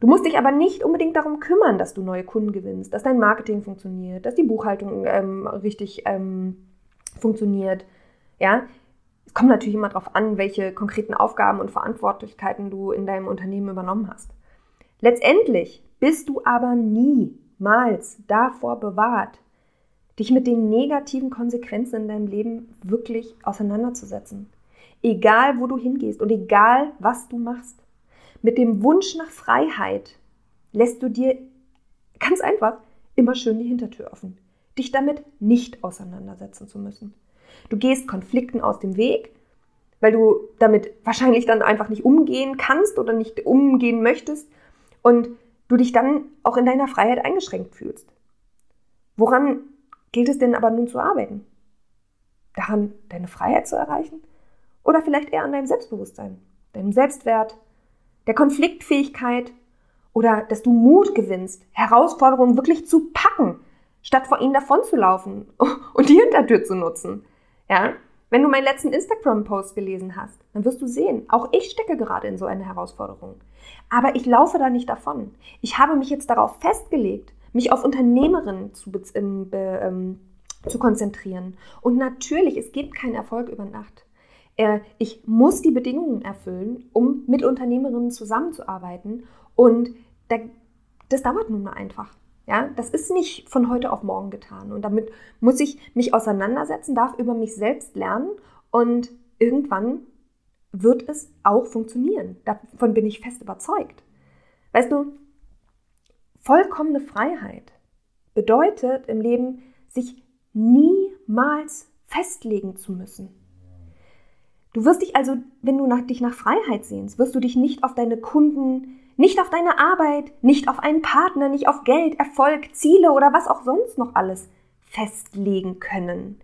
Du 0.00 0.06
musst 0.06 0.24
dich 0.24 0.38
aber 0.38 0.50
nicht 0.50 0.82
unbedingt 0.82 1.16
darum 1.16 1.40
kümmern, 1.40 1.76
dass 1.76 1.94
du 1.94 2.02
neue 2.02 2.24
Kunden 2.24 2.52
gewinnst, 2.52 2.92
dass 2.94 3.02
dein 3.02 3.18
Marketing 3.18 3.62
funktioniert, 3.62 4.24
dass 4.24 4.34
die 4.34 4.42
Buchhaltung 4.42 5.04
ähm, 5.06 5.46
richtig 5.46 6.02
ähm, 6.06 6.68
funktioniert. 7.18 7.84
Ja, 8.38 8.64
kommt 9.40 9.52
natürlich 9.52 9.74
immer 9.74 9.88
darauf 9.88 10.14
an, 10.14 10.36
welche 10.36 10.70
konkreten 10.74 11.14
Aufgaben 11.14 11.60
und 11.60 11.70
Verantwortlichkeiten 11.70 12.68
du 12.68 12.92
in 12.92 13.06
deinem 13.06 13.26
Unternehmen 13.26 13.70
übernommen 13.70 14.10
hast. 14.10 14.30
Letztendlich 15.00 15.82
bist 15.98 16.28
du 16.28 16.42
aber 16.44 16.74
niemals 16.74 18.18
davor 18.26 18.78
bewahrt, 18.78 19.38
dich 20.18 20.30
mit 20.30 20.46
den 20.46 20.68
negativen 20.68 21.30
Konsequenzen 21.30 22.02
in 22.02 22.08
deinem 22.08 22.26
Leben 22.26 22.74
wirklich 22.84 23.34
auseinanderzusetzen. 23.42 24.50
Egal, 25.02 25.58
wo 25.58 25.66
du 25.66 25.78
hingehst 25.78 26.20
und 26.20 26.30
egal, 26.30 26.92
was 26.98 27.26
du 27.28 27.38
machst. 27.38 27.82
Mit 28.42 28.58
dem 28.58 28.82
Wunsch 28.82 29.16
nach 29.16 29.30
Freiheit 29.30 30.18
lässt 30.72 31.02
du 31.02 31.08
dir 31.08 31.38
ganz 32.18 32.42
einfach 32.42 32.76
immer 33.14 33.34
schön 33.34 33.58
die 33.58 33.68
Hintertür 33.68 34.12
offen, 34.12 34.36
dich 34.76 34.92
damit 34.92 35.24
nicht 35.40 35.82
auseinandersetzen 35.82 36.68
zu 36.68 36.78
müssen. 36.78 37.14
Du 37.68 37.76
gehst 37.76 38.08
Konflikten 38.08 38.60
aus 38.60 38.78
dem 38.80 38.96
Weg, 38.96 39.32
weil 40.00 40.12
du 40.12 40.48
damit 40.58 40.92
wahrscheinlich 41.04 41.46
dann 41.46 41.62
einfach 41.62 41.88
nicht 41.88 42.04
umgehen 42.04 42.56
kannst 42.56 42.98
oder 42.98 43.12
nicht 43.12 43.46
umgehen 43.46 44.02
möchtest 44.02 44.50
und 45.02 45.28
du 45.68 45.76
dich 45.76 45.92
dann 45.92 46.24
auch 46.42 46.56
in 46.56 46.66
deiner 46.66 46.88
Freiheit 46.88 47.24
eingeschränkt 47.24 47.74
fühlst. 47.74 48.08
Woran 49.16 49.60
gilt 50.12 50.28
es 50.28 50.38
denn 50.38 50.54
aber 50.54 50.70
nun 50.70 50.88
zu 50.88 50.98
arbeiten? 50.98 51.46
Daran, 52.56 52.92
deine 53.08 53.28
Freiheit 53.28 53.68
zu 53.68 53.76
erreichen? 53.76 54.22
Oder 54.82 55.02
vielleicht 55.02 55.30
eher 55.30 55.44
an 55.44 55.52
deinem 55.52 55.66
Selbstbewusstsein, 55.66 56.38
deinem 56.72 56.92
Selbstwert, 56.92 57.56
der 58.26 58.34
Konfliktfähigkeit 58.34 59.52
oder 60.12 60.42
dass 60.42 60.62
du 60.62 60.72
Mut 60.72 61.14
gewinnst, 61.14 61.62
Herausforderungen 61.72 62.56
wirklich 62.56 62.86
zu 62.86 63.10
packen, 63.12 63.60
statt 64.02 64.26
vor 64.26 64.40
ihnen 64.40 64.54
davonzulaufen 64.54 65.48
und 65.94 66.08
die 66.08 66.18
Hintertür 66.18 66.64
zu 66.64 66.74
nutzen. 66.74 67.24
Ja? 67.70 67.94
Wenn 68.30 68.42
du 68.42 68.48
meinen 68.48 68.64
letzten 68.64 68.92
Instagram-Post 68.92 69.74
gelesen 69.74 70.16
hast, 70.16 70.38
dann 70.52 70.64
wirst 70.64 70.82
du 70.82 70.86
sehen, 70.86 71.24
auch 71.28 71.48
ich 71.52 71.70
stecke 71.70 71.96
gerade 71.96 72.28
in 72.28 72.36
so 72.36 72.46
einer 72.46 72.64
Herausforderung. 72.64 73.36
Aber 73.88 74.14
ich 74.14 74.26
laufe 74.26 74.58
da 74.58 74.70
nicht 74.70 74.88
davon. 74.88 75.32
Ich 75.62 75.78
habe 75.78 75.96
mich 75.96 76.10
jetzt 76.10 76.30
darauf 76.30 76.60
festgelegt, 76.60 77.32
mich 77.52 77.72
auf 77.72 77.84
Unternehmerinnen 77.84 78.74
zu, 78.74 78.92
ähm, 79.14 79.48
ähm, 79.52 80.20
zu 80.66 80.78
konzentrieren. 80.78 81.56
Und 81.80 81.96
natürlich, 81.96 82.56
es 82.56 82.70
gibt 82.70 82.94
keinen 82.94 83.14
Erfolg 83.14 83.48
über 83.48 83.64
Nacht. 83.64 84.04
Äh, 84.56 84.80
ich 84.98 85.22
muss 85.26 85.62
die 85.62 85.72
Bedingungen 85.72 86.22
erfüllen, 86.22 86.88
um 86.92 87.24
mit 87.26 87.44
Unternehmerinnen 87.44 88.10
zusammenzuarbeiten. 88.10 89.24
Und 89.56 89.90
das 91.08 91.22
dauert 91.22 91.50
nun 91.50 91.64
mal 91.64 91.72
einfach. 91.72 92.14
Ja, 92.50 92.68
das 92.74 92.90
ist 92.90 93.12
nicht 93.12 93.48
von 93.48 93.70
heute 93.70 93.92
auf 93.92 94.02
morgen 94.02 94.30
getan. 94.30 94.72
Und 94.72 94.82
damit 94.82 95.12
muss 95.38 95.60
ich 95.60 95.78
mich 95.94 96.12
auseinandersetzen, 96.14 96.96
darf 96.96 97.16
über 97.16 97.32
mich 97.32 97.54
selbst 97.54 97.94
lernen 97.94 98.28
und 98.72 99.12
irgendwann 99.38 100.00
wird 100.72 101.08
es 101.08 101.32
auch 101.44 101.64
funktionieren. 101.66 102.38
Davon 102.44 102.92
bin 102.92 103.06
ich 103.06 103.20
fest 103.20 103.40
überzeugt. 103.40 104.02
Weißt 104.72 104.90
du, 104.90 105.12
vollkommene 106.40 107.00
Freiheit 107.00 107.72
bedeutet 108.34 109.06
im 109.06 109.20
Leben, 109.20 109.62
sich 109.86 110.20
niemals 110.52 111.88
festlegen 112.06 112.74
zu 112.74 112.90
müssen. 112.90 113.28
Du 114.72 114.84
wirst 114.84 115.02
dich 115.02 115.14
also, 115.14 115.36
wenn 115.62 115.78
du 115.78 115.86
nach, 115.86 116.00
dich 116.00 116.20
nach 116.20 116.34
Freiheit 116.34 116.84
sehnst, 116.84 117.16
wirst 117.16 117.32
du 117.32 117.38
dich 117.38 117.54
nicht 117.54 117.84
auf 117.84 117.94
deine 117.94 118.16
Kunden, 118.16 118.99
nicht 119.20 119.38
auf 119.38 119.50
deine 119.50 119.78
Arbeit, 119.78 120.32
nicht 120.42 120.66
auf 120.66 120.78
einen 120.78 121.02
Partner, 121.02 121.50
nicht 121.50 121.68
auf 121.68 121.84
Geld, 121.84 122.18
Erfolg, 122.18 122.74
Ziele 122.74 123.12
oder 123.12 123.34
was 123.34 123.48
auch 123.48 123.64
sonst 123.64 123.98
noch 123.98 124.14
alles 124.14 124.48
festlegen 124.86 125.78
können, 125.78 126.40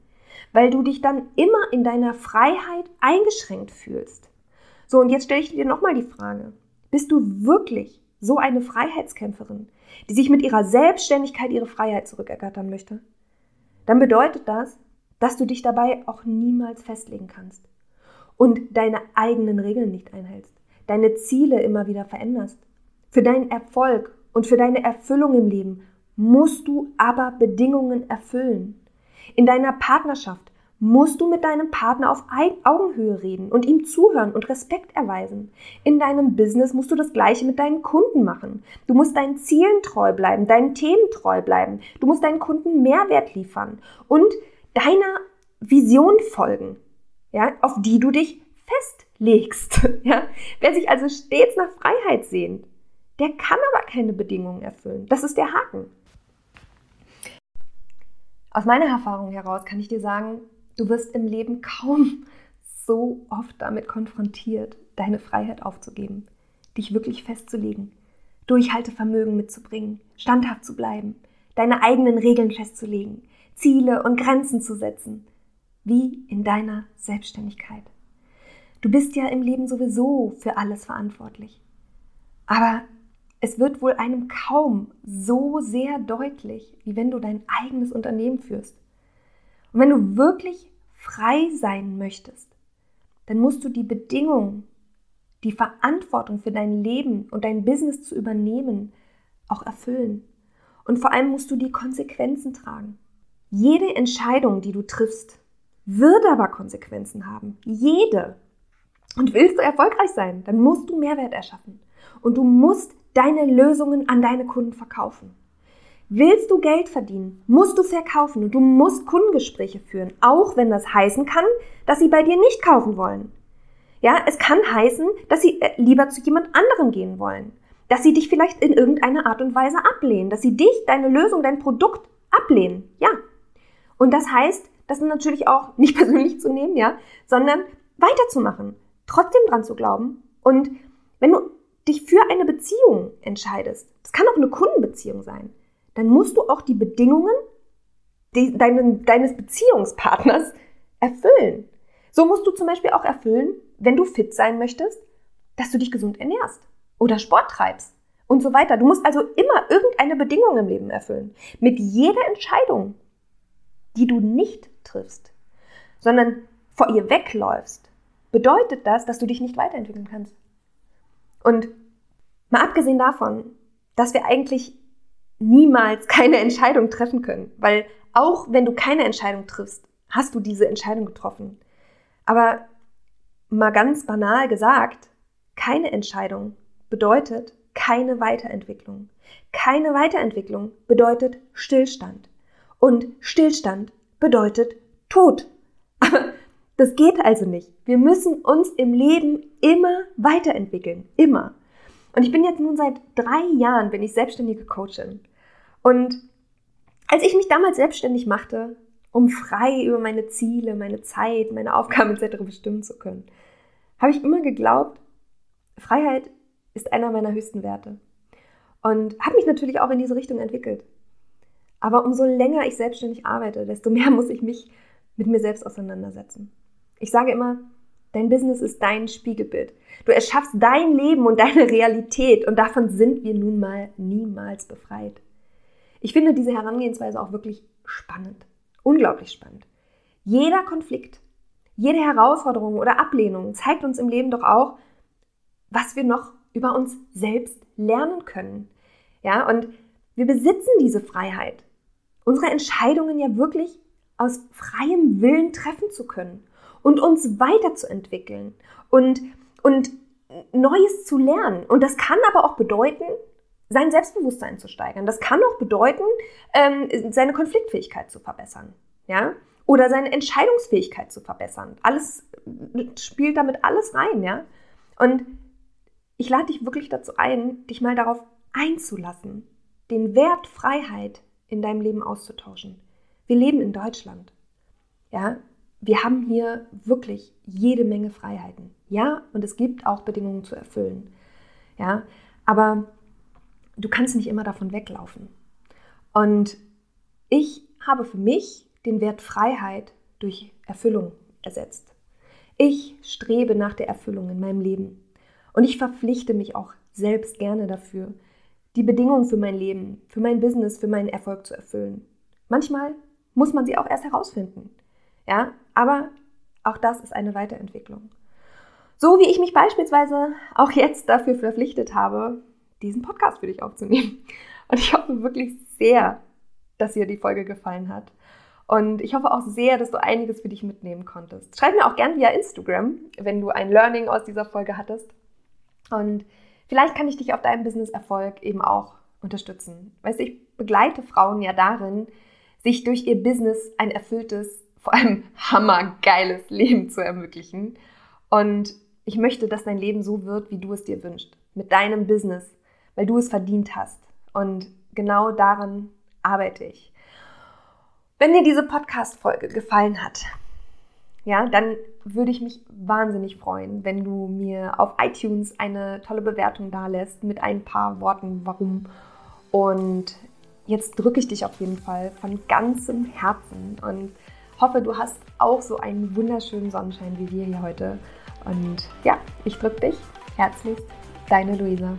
weil 0.52 0.68
du 0.68 0.83
dich 0.83 1.00
dann 1.00 1.30
immer 1.37 1.73
in 1.73 1.85
deiner 1.85 2.12
Freiheit 2.12 2.85
eingeschränkt 3.00 3.71
fühlst. 3.71 4.28
So, 4.87 5.00
und 5.00 5.09
jetzt 5.09 5.25
stelle 5.25 5.40
ich 5.40 5.52
dir 5.52 5.64
nochmal 5.64 5.95
die 5.95 6.02
Frage, 6.02 6.52
bist 6.90 7.11
du 7.11 7.23
wirklich 7.47 7.99
so 8.21 8.37
eine 8.37 8.61
Freiheitskämpferin, 8.61 9.71
die 10.11 10.14
sich 10.14 10.28
mit 10.28 10.42
ihrer 10.42 10.64
Selbstständigkeit 10.64 11.52
ihre 11.52 11.64
Freiheit 11.64 12.06
zurückergattern 12.06 12.68
möchte? 12.68 13.00
Dann 13.87 13.99
bedeutet 13.99 14.47
das, 14.49 14.78
dass 15.18 15.38
du 15.38 15.47
dich 15.47 15.62
dabei 15.62 16.02
auch 16.04 16.26
niemals 16.26 16.83
festlegen 16.83 17.26
kannst 17.26 17.66
und 18.37 18.76
deine 18.76 19.00
eigenen 19.14 19.61
Regeln 19.61 19.90
nicht 19.90 20.12
einhältst, 20.12 20.52
deine 20.87 21.14
Ziele 21.14 21.62
immer 21.62 21.87
wieder 21.87 22.04
veränderst. 22.04 22.65
Für 23.16 23.23
deinen 23.23 23.50
Erfolg 23.50 24.14
und 24.35 24.46
für 24.46 24.58
deine 24.58 24.85
Erfüllung 24.85 25.32
im 25.32 25.49
Leben 25.49 25.87
musst 26.16 26.68
du 26.68 26.88
aber 26.99 27.32
Bedingungen 27.38 28.11
erfüllen. 28.11 28.78
In 29.35 29.46
deiner 29.46 29.73
Partnerschaft 29.73 30.52
musst 30.80 31.23
du 31.23 31.30
mit 31.30 31.42
deinem 31.42 31.70
Partner 31.70 32.11
auf 32.11 32.25
Augenhöhe 32.64 33.23
reden 33.23 33.50
und 33.50 33.64
ihm 33.64 33.87
zuhören 33.87 34.32
und 34.32 34.50
Respekt 34.50 34.94
erweisen. 34.94 35.50
In 35.82 35.99
deinem 35.99 36.37
Business 36.37 36.75
musst 36.75 36.90
du 36.90 36.94
das 36.94 37.14
Gleiche 37.14 37.46
mit 37.46 37.58
deinen 37.58 37.80
Kunden 37.80 38.23
machen. 38.23 38.62
Du 38.87 38.92
musst 38.92 39.16
deinen 39.16 39.38
Zielen 39.38 39.80
treu 39.82 40.12
bleiben, 40.12 40.46
deinen 40.46 40.75
Themen 40.75 41.11
treu 41.11 41.40
bleiben. 41.40 41.80
Du 42.00 42.06
musst 42.06 42.23
deinen 42.23 42.38
Kunden 42.38 42.82
Mehrwert 42.82 43.35
liefern 43.35 43.78
und 44.08 44.30
deiner 44.75 45.20
Vision 45.61 46.16
folgen, 46.32 46.76
ja, 47.32 47.54
auf 47.62 47.76
die 47.78 47.99
du 47.99 48.11
dich 48.11 48.42
festlegst. 48.66 49.88
Ja. 50.02 50.25
Wer 50.61 50.75
sich 50.75 50.90
also 50.90 51.08
stets 51.08 51.56
nach 51.56 51.70
Freiheit 51.80 52.26
sehnt, 52.26 52.66
der 53.18 53.30
kann 53.32 53.58
aber 53.73 53.87
keine 53.87 54.12
Bedingungen 54.12 54.62
erfüllen. 54.62 55.06
Das 55.06 55.25
ist 55.25 55.37
der 55.37 55.52
Haken. 55.52 55.87
Aus 58.50 58.64
meiner 58.64 58.87
Erfahrung 58.87 59.32
heraus 59.32 59.64
kann 59.64 59.80
ich 59.80 59.88
dir 59.88 60.00
sagen, 60.00 60.40
du 60.76 60.88
wirst 60.88 61.14
im 61.14 61.26
Leben 61.26 61.61
kaum 61.61 62.25
so 62.87 63.26
oft 63.28 63.54
damit 63.58 63.88
konfrontiert, 63.88 64.76
deine 64.96 65.18
Freiheit 65.18 65.62
aufzugeben, 65.62 66.26
dich 66.76 66.94
wirklich 66.94 67.25
festzulegen, 67.25 67.92
Durchhaltevermögen 68.46 69.37
mitzubringen, 69.37 70.00
standhaft 70.16 70.64
zu 70.64 70.76
bleiben, 70.76 71.16
deine 71.54 71.82
eigenen 71.82 72.16
Regeln 72.16 72.52
festzulegen, 72.52 73.23
Ziele 73.54 74.02
und 74.02 74.20
Grenzen 74.20 74.61
zu 74.61 74.76
setzen, 74.76 75.26
wie 75.85 76.25
in 76.28 76.44
deiner 76.44 76.85
Selbstständigkeit. 76.96 77.82
Du 78.80 78.90
bist 78.90 79.16
ja 79.16 79.26
im 79.28 79.42
Leben 79.42 79.66
sowieso 79.66 80.35
für 80.38 80.56
alles 80.56 80.85
verantwortlich. 80.85 81.61
Aber 82.46 82.82
es 83.46 83.60
wird 83.60 83.80
wohl 83.80 83.92
einem 83.92 84.26
kaum 84.26 84.88
so 85.04 85.60
sehr 85.60 86.00
deutlich, 86.00 86.76
wie 86.82 86.96
wenn 86.96 87.12
du 87.12 87.20
dein 87.20 87.44
eigenes 87.46 87.92
Unternehmen 87.92 88.40
führst. 88.40 88.76
Und 89.72 89.78
wenn 89.78 89.90
du 89.90 90.16
wirklich 90.16 90.68
frei 90.94 91.48
sein 91.54 91.96
möchtest, 91.96 92.56
dann 93.26 93.38
musst 93.38 93.62
du 93.62 93.68
die 93.68 93.84
Bedingungen, 93.84 94.66
die 95.44 95.52
Verantwortung 95.52 96.40
für 96.40 96.50
dein 96.50 96.82
Leben 96.82 97.28
und 97.30 97.44
dein 97.44 97.64
Business 97.64 98.02
zu 98.02 98.16
übernehmen, 98.16 98.92
auch 99.46 99.64
erfüllen. 99.64 100.24
Und 100.84 100.98
vor 100.98 101.12
allem 101.12 101.28
musst 101.28 101.48
du 101.52 101.54
die 101.54 101.70
Konsequenzen 101.70 102.52
tragen. 102.52 102.98
Jede 103.50 103.94
Entscheidung, 103.94 104.60
die 104.60 104.72
du 104.72 104.82
triffst, 104.82 105.38
wird 105.84 106.26
aber 106.28 106.48
Konsequenzen 106.48 107.30
haben. 107.32 107.58
Jede. 107.64 108.40
Und 109.16 109.34
willst 109.34 109.56
du 109.56 109.62
erfolgreich 109.62 110.10
sein, 110.16 110.42
dann 110.42 110.58
musst 110.58 110.90
du 110.90 110.98
Mehrwert 110.98 111.32
erschaffen. 111.32 111.78
Und 112.22 112.36
du 112.36 112.42
musst 112.42 112.96
deine 113.16 113.46
Lösungen 113.46 114.08
an 114.08 114.20
deine 114.20 114.46
Kunden 114.46 114.73
verkaufen. 114.73 115.35
Willst 116.08 116.50
du 116.50 116.58
Geld 116.58 116.88
verdienen, 116.88 117.42
musst 117.46 117.76
du 117.78 117.82
verkaufen 117.82 118.44
und 118.44 118.54
du 118.54 118.61
musst 118.61 119.06
Kundengespräche 119.06 119.80
führen, 119.80 120.12
auch 120.20 120.56
wenn 120.56 120.70
das 120.70 120.92
heißen 120.92 121.26
kann, 121.26 121.44
dass 121.87 121.99
sie 121.99 122.08
bei 122.08 122.23
dir 122.23 122.37
nicht 122.37 122.62
kaufen 122.62 122.96
wollen. 122.96 123.32
Ja, 124.02 124.18
es 124.26 124.38
kann 124.38 124.58
heißen, 124.73 125.08
dass 125.28 125.42
sie 125.42 125.61
äh, 125.61 125.70
lieber 125.78 126.08
zu 126.11 126.20
jemand 126.20 126.50
anderem 126.54 126.92
gehen 126.92 127.18
wollen, 127.18 127.52
dass 127.88 128.02
sie 128.02 128.12
dich 128.12 128.28
vielleicht 128.28 128.62
in 128.62 128.73
irgendeiner 128.73 129.26
Art 129.26 129.40
und 129.40 129.54
Weise 129.54 129.78
ablehnen, 129.78 130.30
dass 130.30 130.42
sie 130.42 130.56
dich, 130.56 130.85
deine 130.87 131.08
Lösung, 131.08 131.42
dein 131.42 131.58
Produkt 131.58 132.08
ablehnen. 132.30 132.88
Ja. 133.00 133.08
Und 133.99 134.12
das 134.12 134.30
heißt, 134.30 134.68
das 134.87 135.00
natürlich 135.00 135.49
auch 135.49 135.70
nicht 135.76 135.96
persönlich 135.96 136.40
zu 136.40 136.52
nehmen, 136.52 136.76
ja, 136.76 136.99
sondern 137.26 137.61
weiterzumachen, 137.96 138.76
trotzdem 139.06 139.42
dran 139.49 139.64
zu 139.64 139.75
glauben 139.75 140.23
und 140.42 140.70
wenn 141.18 141.32
du 141.32 141.55
dich 141.88 142.02
für 142.02 142.20
eine 142.30 142.44
Beziehung 142.44 143.12
entscheidest, 143.20 143.88
das 144.02 144.12
kann 144.12 144.26
auch 144.28 144.36
eine 144.36 144.48
Kundenbeziehung 144.48 145.22
sein, 145.22 145.52
dann 145.94 146.06
musst 146.06 146.36
du 146.36 146.42
auch 146.48 146.62
die 146.62 146.74
Bedingungen 146.74 147.34
deines 148.32 149.36
Beziehungspartners 149.36 150.52
erfüllen. 151.00 151.68
So 152.10 152.26
musst 152.26 152.46
du 152.46 152.50
zum 152.50 152.66
Beispiel 152.66 152.90
auch 152.90 153.04
erfüllen, 153.04 153.54
wenn 153.78 153.96
du 153.96 154.04
fit 154.04 154.34
sein 154.34 154.58
möchtest, 154.58 155.00
dass 155.56 155.70
du 155.70 155.78
dich 155.78 155.90
gesund 155.90 156.20
ernährst 156.20 156.60
oder 156.98 157.18
Sport 157.18 157.50
treibst 157.50 157.94
und 158.26 158.42
so 158.42 158.52
weiter. 158.52 158.76
Du 158.76 158.86
musst 158.86 159.06
also 159.06 159.20
immer 159.20 159.70
irgendeine 159.70 160.16
Bedingung 160.16 160.58
im 160.58 160.68
Leben 160.68 160.90
erfüllen. 160.90 161.34
Mit 161.60 161.78
jeder 161.78 162.26
Entscheidung, 162.28 162.94
die 163.96 164.06
du 164.06 164.20
nicht 164.20 164.68
triffst, 164.84 165.32
sondern 166.00 166.42
vor 166.74 166.94
ihr 166.94 167.08
wegläufst, 167.08 167.90
bedeutet 168.32 168.86
das, 168.86 169.06
dass 169.06 169.18
du 169.18 169.26
dich 169.26 169.40
nicht 169.40 169.56
weiterentwickeln 169.56 170.08
kannst. 170.10 170.34
Und 171.46 171.68
mal 172.50 172.64
abgesehen 172.64 172.98
davon, 172.98 173.44
dass 173.94 174.14
wir 174.14 174.24
eigentlich 174.24 174.74
niemals 175.38 176.08
keine 176.08 176.38
Entscheidung 176.38 176.90
treffen 176.90 177.22
können, 177.22 177.52
weil 177.56 177.86
auch 178.12 178.48
wenn 178.50 178.64
du 178.64 178.72
keine 178.72 179.04
Entscheidung 179.04 179.46
triffst, 179.46 179.86
hast 180.08 180.34
du 180.34 180.40
diese 180.40 180.66
Entscheidung 180.66 181.06
getroffen. 181.06 181.60
Aber 182.24 182.66
mal 183.48 183.70
ganz 183.70 184.06
banal 184.06 184.48
gesagt, 184.48 185.08
keine 185.54 185.92
Entscheidung 185.92 186.56
bedeutet 186.90 187.52
keine 187.74 188.18
Weiterentwicklung. 188.18 189.08
Keine 189.52 189.94
Weiterentwicklung 189.94 190.72
bedeutet 190.88 191.38
Stillstand. 191.52 192.28
Und 192.80 193.06
Stillstand 193.20 193.92
bedeutet 194.18 194.74
Tod. 195.08 195.46
Das 196.76 196.95
geht 196.95 197.25
also 197.25 197.47
nicht. 197.47 197.73
Wir 197.87 197.99
müssen 197.99 198.42
uns 198.42 198.68
im 198.71 198.92
Leben 198.92 199.45
immer 199.61 200.02
weiterentwickeln. 200.16 201.09
Immer. 201.16 201.54
Und 202.14 202.25
ich 202.25 202.33
bin 202.33 202.45
jetzt 202.45 202.61
nun 202.61 202.76
seit 202.76 203.00
drei 203.14 203.42
Jahren, 203.56 203.90
bin 203.90 204.02
ich 204.02 204.12
selbstständige 204.12 204.64
Coachin. 204.64 205.21
Und 205.83 206.16
als 207.09 207.23
ich 207.23 207.35
mich 207.35 207.49
damals 207.49 207.76
selbstständig 207.76 208.26
machte, 208.26 208.76
um 209.12 209.28
frei 209.28 209.85
über 209.85 209.99
meine 209.99 210.26
Ziele, 210.26 210.75
meine 210.75 211.02
Zeit, 211.02 211.52
meine 211.52 211.75
Aufgaben 211.75 212.16
etc. 212.16 212.38
bestimmen 212.42 212.83
zu 212.83 212.99
können, 212.99 213.25
habe 213.99 214.12
ich 214.12 214.23
immer 214.23 214.40
geglaubt, 214.40 215.00
Freiheit 215.78 216.30
ist 216.75 216.92
einer 216.92 217.11
meiner 217.11 217.33
höchsten 217.33 217.62
Werte. 217.62 217.99
Und 218.83 219.18
habe 219.21 219.37
mich 219.37 219.47
natürlich 219.47 219.80
auch 219.80 219.90
in 219.90 219.99
diese 219.99 220.16
Richtung 220.16 220.38
entwickelt. 220.38 220.85
Aber 221.80 222.04
umso 222.04 222.25
länger 222.25 222.66
ich 222.66 222.76
selbstständig 222.76 223.25
arbeite, 223.25 223.64
desto 223.66 223.90
mehr 223.90 224.11
muss 224.11 224.28
ich 224.28 224.42
mich 224.42 224.71
mit 225.16 225.26
mir 225.26 225.40
selbst 225.40 225.64
auseinandersetzen. 225.64 226.52
Ich 226.98 227.10
sage 227.10 227.30
immer, 227.30 227.58
dein 228.12 228.28
Business 228.28 228.60
ist 228.60 228.82
dein 228.82 229.08
Spiegelbild. 229.08 229.74
Du 230.04 230.12
erschaffst 230.12 230.52
dein 230.54 230.94
Leben 230.94 231.26
und 231.26 231.38
deine 231.38 231.70
Realität 231.70 232.46
und 232.46 232.56
davon 232.56 232.88
sind 232.88 233.22
wir 233.22 233.34
nun 233.34 233.58
mal 233.58 233.90
niemals 233.96 234.66
befreit. 234.66 235.20
Ich 236.00 236.12
finde 236.12 236.34
diese 236.34 236.52
Herangehensweise 236.52 237.20
auch 237.20 237.32
wirklich 237.32 237.62
spannend. 237.84 238.46
Unglaublich 238.82 239.32
spannend. 239.32 239.66
Jeder 240.24 240.62
Konflikt, 240.62 241.20
jede 241.76 241.98
Herausforderung 241.98 242.78
oder 242.78 242.98
Ablehnung 242.98 243.54
zeigt 243.54 243.84
uns 243.84 243.98
im 243.98 244.08
Leben 244.08 244.30
doch 244.30 244.42
auch, 244.42 244.78
was 245.70 245.96
wir 245.96 246.04
noch 246.04 246.32
über 246.52 246.74
uns 246.74 246.96
selbst 247.12 247.60
lernen 247.76 248.24
können. 248.24 248.68
Ja, 249.22 249.46
und 249.48 249.68
wir 250.14 250.26
besitzen 250.26 250.70
diese 250.80 251.00
Freiheit, 251.00 251.64
unsere 252.24 252.50
Entscheidungen 252.50 253.18
ja 253.18 253.36
wirklich 253.36 253.78
aus 254.16 254.40
freiem 254.52 255.20
Willen 255.20 255.52
treffen 255.52 255.90
zu 255.90 256.06
können 256.06 256.42
und 256.86 257.00
uns 257.00 257.40
weiterzuentwickeln 257.40 258.54
und, 258.90 259.20
und 259.64 259.90
Neues 260.52 261.04
zu 261.04 261.18
lernen. 261.18 261.66
Und 261.66 261.82
das 261.82 261.96
kann 261.96 262.18
aber 262.28 262.44
auch 262.44 262.54
bedeuten, 262.54 263.02
sein 263.68 263.90
Selbstbewusstsein 263.90 264.60
zu 264.60 264.68
steigern. 264.68 265.04
Das 265.04 265.18
kann 265.18 265.40
auch 265.40 265.58
bedeuten, 265.58 266.04
ähm, 266.54 266.88
seine 267.10 267.32
Konfliktfähigkeit 267.32 268.08
zu 268.08 268.20
verbessern. 268.20 268.72
Ja? 269.08 269.32
Oder 269.66 269.88
seine 269.90 270.12
Entscheidungsfähigkeit 270.12 271.10
zu 271.10 271.20
verbessern. 271.20 271.76
Alles 271.82 272.22
spielt 273.00 273.36
damit 273.36 273.64
alles 273.64 273.92
rein, 273.92 274.22
ja. 274.22 274.44
Und 274.96 275.26
ich 276.18 276.28
lade 276.28 276.46
dich 276.46 276.64
wirklich 276.64 276.88
dazu 276.88 277.16
ein, 277.16 277.66
dich 277.66 277.80
mal 277.80 277.96
darauf 277.96 278.22
einzulassen, 278.52 279.48
den 279.90 280.14
Wert 280.14 280.46
Freiheit 280.46 281.20
in 281.48 281.62
deinem 281.62 281.80
Leben 281.80 282.04
auszutauschen. 282.04 282.80
Wir 283.26 283.34
leben 283.34 283.60
in 283.60 283.72
Deutschland. 283.72 284.32
Ja, 285.10 285.38
wir 285.80 286.02
haben 286.02 286.23
hier 286.23 286.66
wirklich 286.73 287.33
jede 287.45 287.85
Menge 287.85 288.11
Freiheiten. 288.11 288.75
Ja, 288.88 289.23
und 289.33 289.45
es 289.45 289.56
gibt 289.56 289.87
auch 289.87 290.02
Bedingungen 290.02 290.45
zu 290.45 290.56
erfüllen. 290.56 291.11
Ja, 291.78 292.04
aber 292.45 292.87
du 293.76 293.88
kannst 293.88 294.16
nicht 294.16 294.28
immer 294.28 294.45
davon 294.45 294.73
weglaufen. 294.73 295.28
Und 296.12 296.56
ich 297.28 297.62
habe 297.87 298.04
für 298.04 298.16
mich 298.16 298.66
den 298.85 299.00
Wert 299.00 299.21
Freiheit 299.21 299.92
durch 300.18 300.52
Erfüllung 300.66 301.12
ersetzt. 301.42 301.95
Ich 302.56 302.97
strebe 303.02 303.54
nach 303.54 303.75
der 303.75 303.88
Erfüllung 303.88 304.30
in 304.30 304.40
meinem 304.40 304.61
Leben 304.61 305.04
und 305.52 305.64
ich 305.64 305.76
verpflichte 305.76 306.33
mich 306.33 306.56
auch 306.56 306.73
selbst 306.92 307.38
gerne 307.38 307.66
dafür, 307.66 308.14
die 308.76 308.83
Bedingungen 308.83 309.26
für 309.26 309.37
mein 309.37 309.56
Leben, 309.56 310.00
für 310.09 310.21
mein 310.21 310.40
Business, 310.40 310.78
für 310.78 310.88
meinen 310.88 311.09
Erfolg 311.09 311.47
zu 311.47 311.54
erfüllen. 311.54 312.06
Manchmal 312.49 312.95
muss 313.35 313.52
man 313.52 313.66
sie 313.66 313.76
auch 313.76 313.88
erst 313.88 314.04
herausfinden. 314.04 314.71
Ja, 315.26 315.52
aber 315.75 316.11
auch 316.62 316.78
das 316.78 317.00
ist 317.00 317.14
eine 317.14 317.35
Weiterentwicklung. 317.35 318.11
So 318.99 319.18
wie 319.18 319.30
ich 319.30 319.38
mich 319.38 319.52
beispielsweise 319.52 320.33
auch 320.54 320.71
jetzt 320.71 321.09
dafür 321.09 321.35
verpflichtet 321.35 321.95
habe, 321.95 322.42
diesen 322.83 323.02
Podcast 323.02 323.38
für 323.38 323.47
dich 323.47 323.62
aufzunehmen. 323.62 324.25
Und 324.68 324.78
ich 324.78 324.92
hoffe 324.92 325.23
wirklich 325.23 325.54
sehr, 325.78 326.21
dass 326.78 326.95
dir 326.95 327.06
die 327.06 327.18
Folge 327.18 327.45
gefallen 327.45 327.88
hat. 327.92 328.12
Und 328.66 329.00
ich 329.00 329.14
hoffe 329.14 329.30
auch 329.30 329.42
sehr, 329.42 329.78
dass 329.78 329.92
du 329.92 330.02
einiges 330.02 330.40
für 330.40 330.49
dich 330.49 330.62
mitnehmen 330.62 331.04
konntest. 331.04 331.56
Schreib 331.59 331.75
mir 331.75 331.87
auch 331.87 331.95
gerne 331.95 332.16
via 332.16 332.30
Instagram, 332.30 332.99
wenn 333.18 333.40
du 333.40 333.50
ein 333.50 333.71
Learning 333.71 334.09
aus 334.09 334.25
dieser 334.25 334.45
Folge 334.45 334.76
hattest. 334.76 335.09
Und 335.90 336.25
vielleicht 336.68 336.97
kann 336.97 337.06
ich 337.06 337.16
dich 337.16 337.33
auf 337.33 337.42
deinem 337.42 337.62
Business-Erfolg 337.62 338.42
eben 338.42 338.61
auch 338.61 338.95
unterstützen. 339.23 339.97
Weißt 340.02 340.18
du, 340.18 340.25
ich 340.25 340.56
begleite 340.56 341.02
Frauen 341.02 341.42
ja 341.42 341.52
darin, 341.52 342.09
sich 342.64 342.83
durch 342.83 343.06
ihr 343.06 343.23
Business 343.23 343.73
ein 343.78 343.92
erfülltes, 343.92 344.65
vor 344.86 344.94
allem 344.94 345.24
hammergeiles 345.36 346.48
Leben 346.48 346.90
zu 346.90 347.00
ermöglichen. 347.00 347.76
Und 348.28 348.72
ich 349.04 349.16
möchte, 349.16 349.48
dass 349.48 349.64
dein 349.64 349.78
Leben 349.78 350.04
so 350.04 350.24
wird, 350.24 350.52
wie 350.52 350.58
du 350.58 350.72
es 350.72 350.84
dir 350.84 351.02
wünschst. 351.02 351.36
Mit 351.54 351.72
deinem 351.72 352.06
Business, 352.06 352.44
weil 352.94 353.04
du 353.04 353.18
es 353.18 353.28
verdient 353.28 353.74
hast. 353.74 353.98
Und 354.32 354.68
genau 354.94 355.32
daran 355.32 355.88
arbeite 356.22 356.64
ich. 356.64 356.92
Wenn 358.20 358.32
dir 358.32 358.44
diese 358.44 358.62
Podcast-Folge 358.62 359.48
gefallen 359.48 360.04
hat, 360.04 360.24
ja, 361.24 361.48
dann 361.48 361.74
würde 362.04 362.30
ich 362.30 362.40
mich 362.40 362.60
wahnsinnig 362.68 363.38
freuen, 363.38 363.84
wenn 363.84 364.04
du 364.04 364.28
mir 364.28 364.78
auf 364.78 364.92
iTunes 365.02 365.58
eine 365.58 366.00
tolle 366.02 366.22
Bewertung 366.22 366.70
dalässt 366.70 367.24
mit 367.24 367.42
ein 367.42 367.64
paar 367.64 368.00
Worten, 368.00 368.42
warum. 368.44 368.86
Und 369.50 370.16
jetzt 370.66 370.92
drücke 370.92 371.18
ich 371.18 371.26
dich 371.26 371.44
auf 371.44 371.58
jeden 371.58 371.76
Fall 371.76 372.12
von 372.20 372.46
ganzem 372.46 373.06
Herzen 373.06 373.78
und 373.82 374.12
hoffe, 374.60 374.80
du 374.80 374.96
hast 374.96 375.18
auch 375.38 375.62
so 375.62 375.78
einen 375.78 376.14
wunderschönen 376.16 376.70
Sonnenschein 376.70 377.16
wie 377.18 377.30
wir 377.30 377.44
hier 377.44 377.62
heute. 377.62 377.98
Und 378.44 378.88
ja, 379.04 379.18
ich 379.44 379.56
drücke 379.58 379.80
dich 379.80 379.96
herzlichst, 380.36 380.86
deine 381.28 381.56
Luisa. 381.56 381.96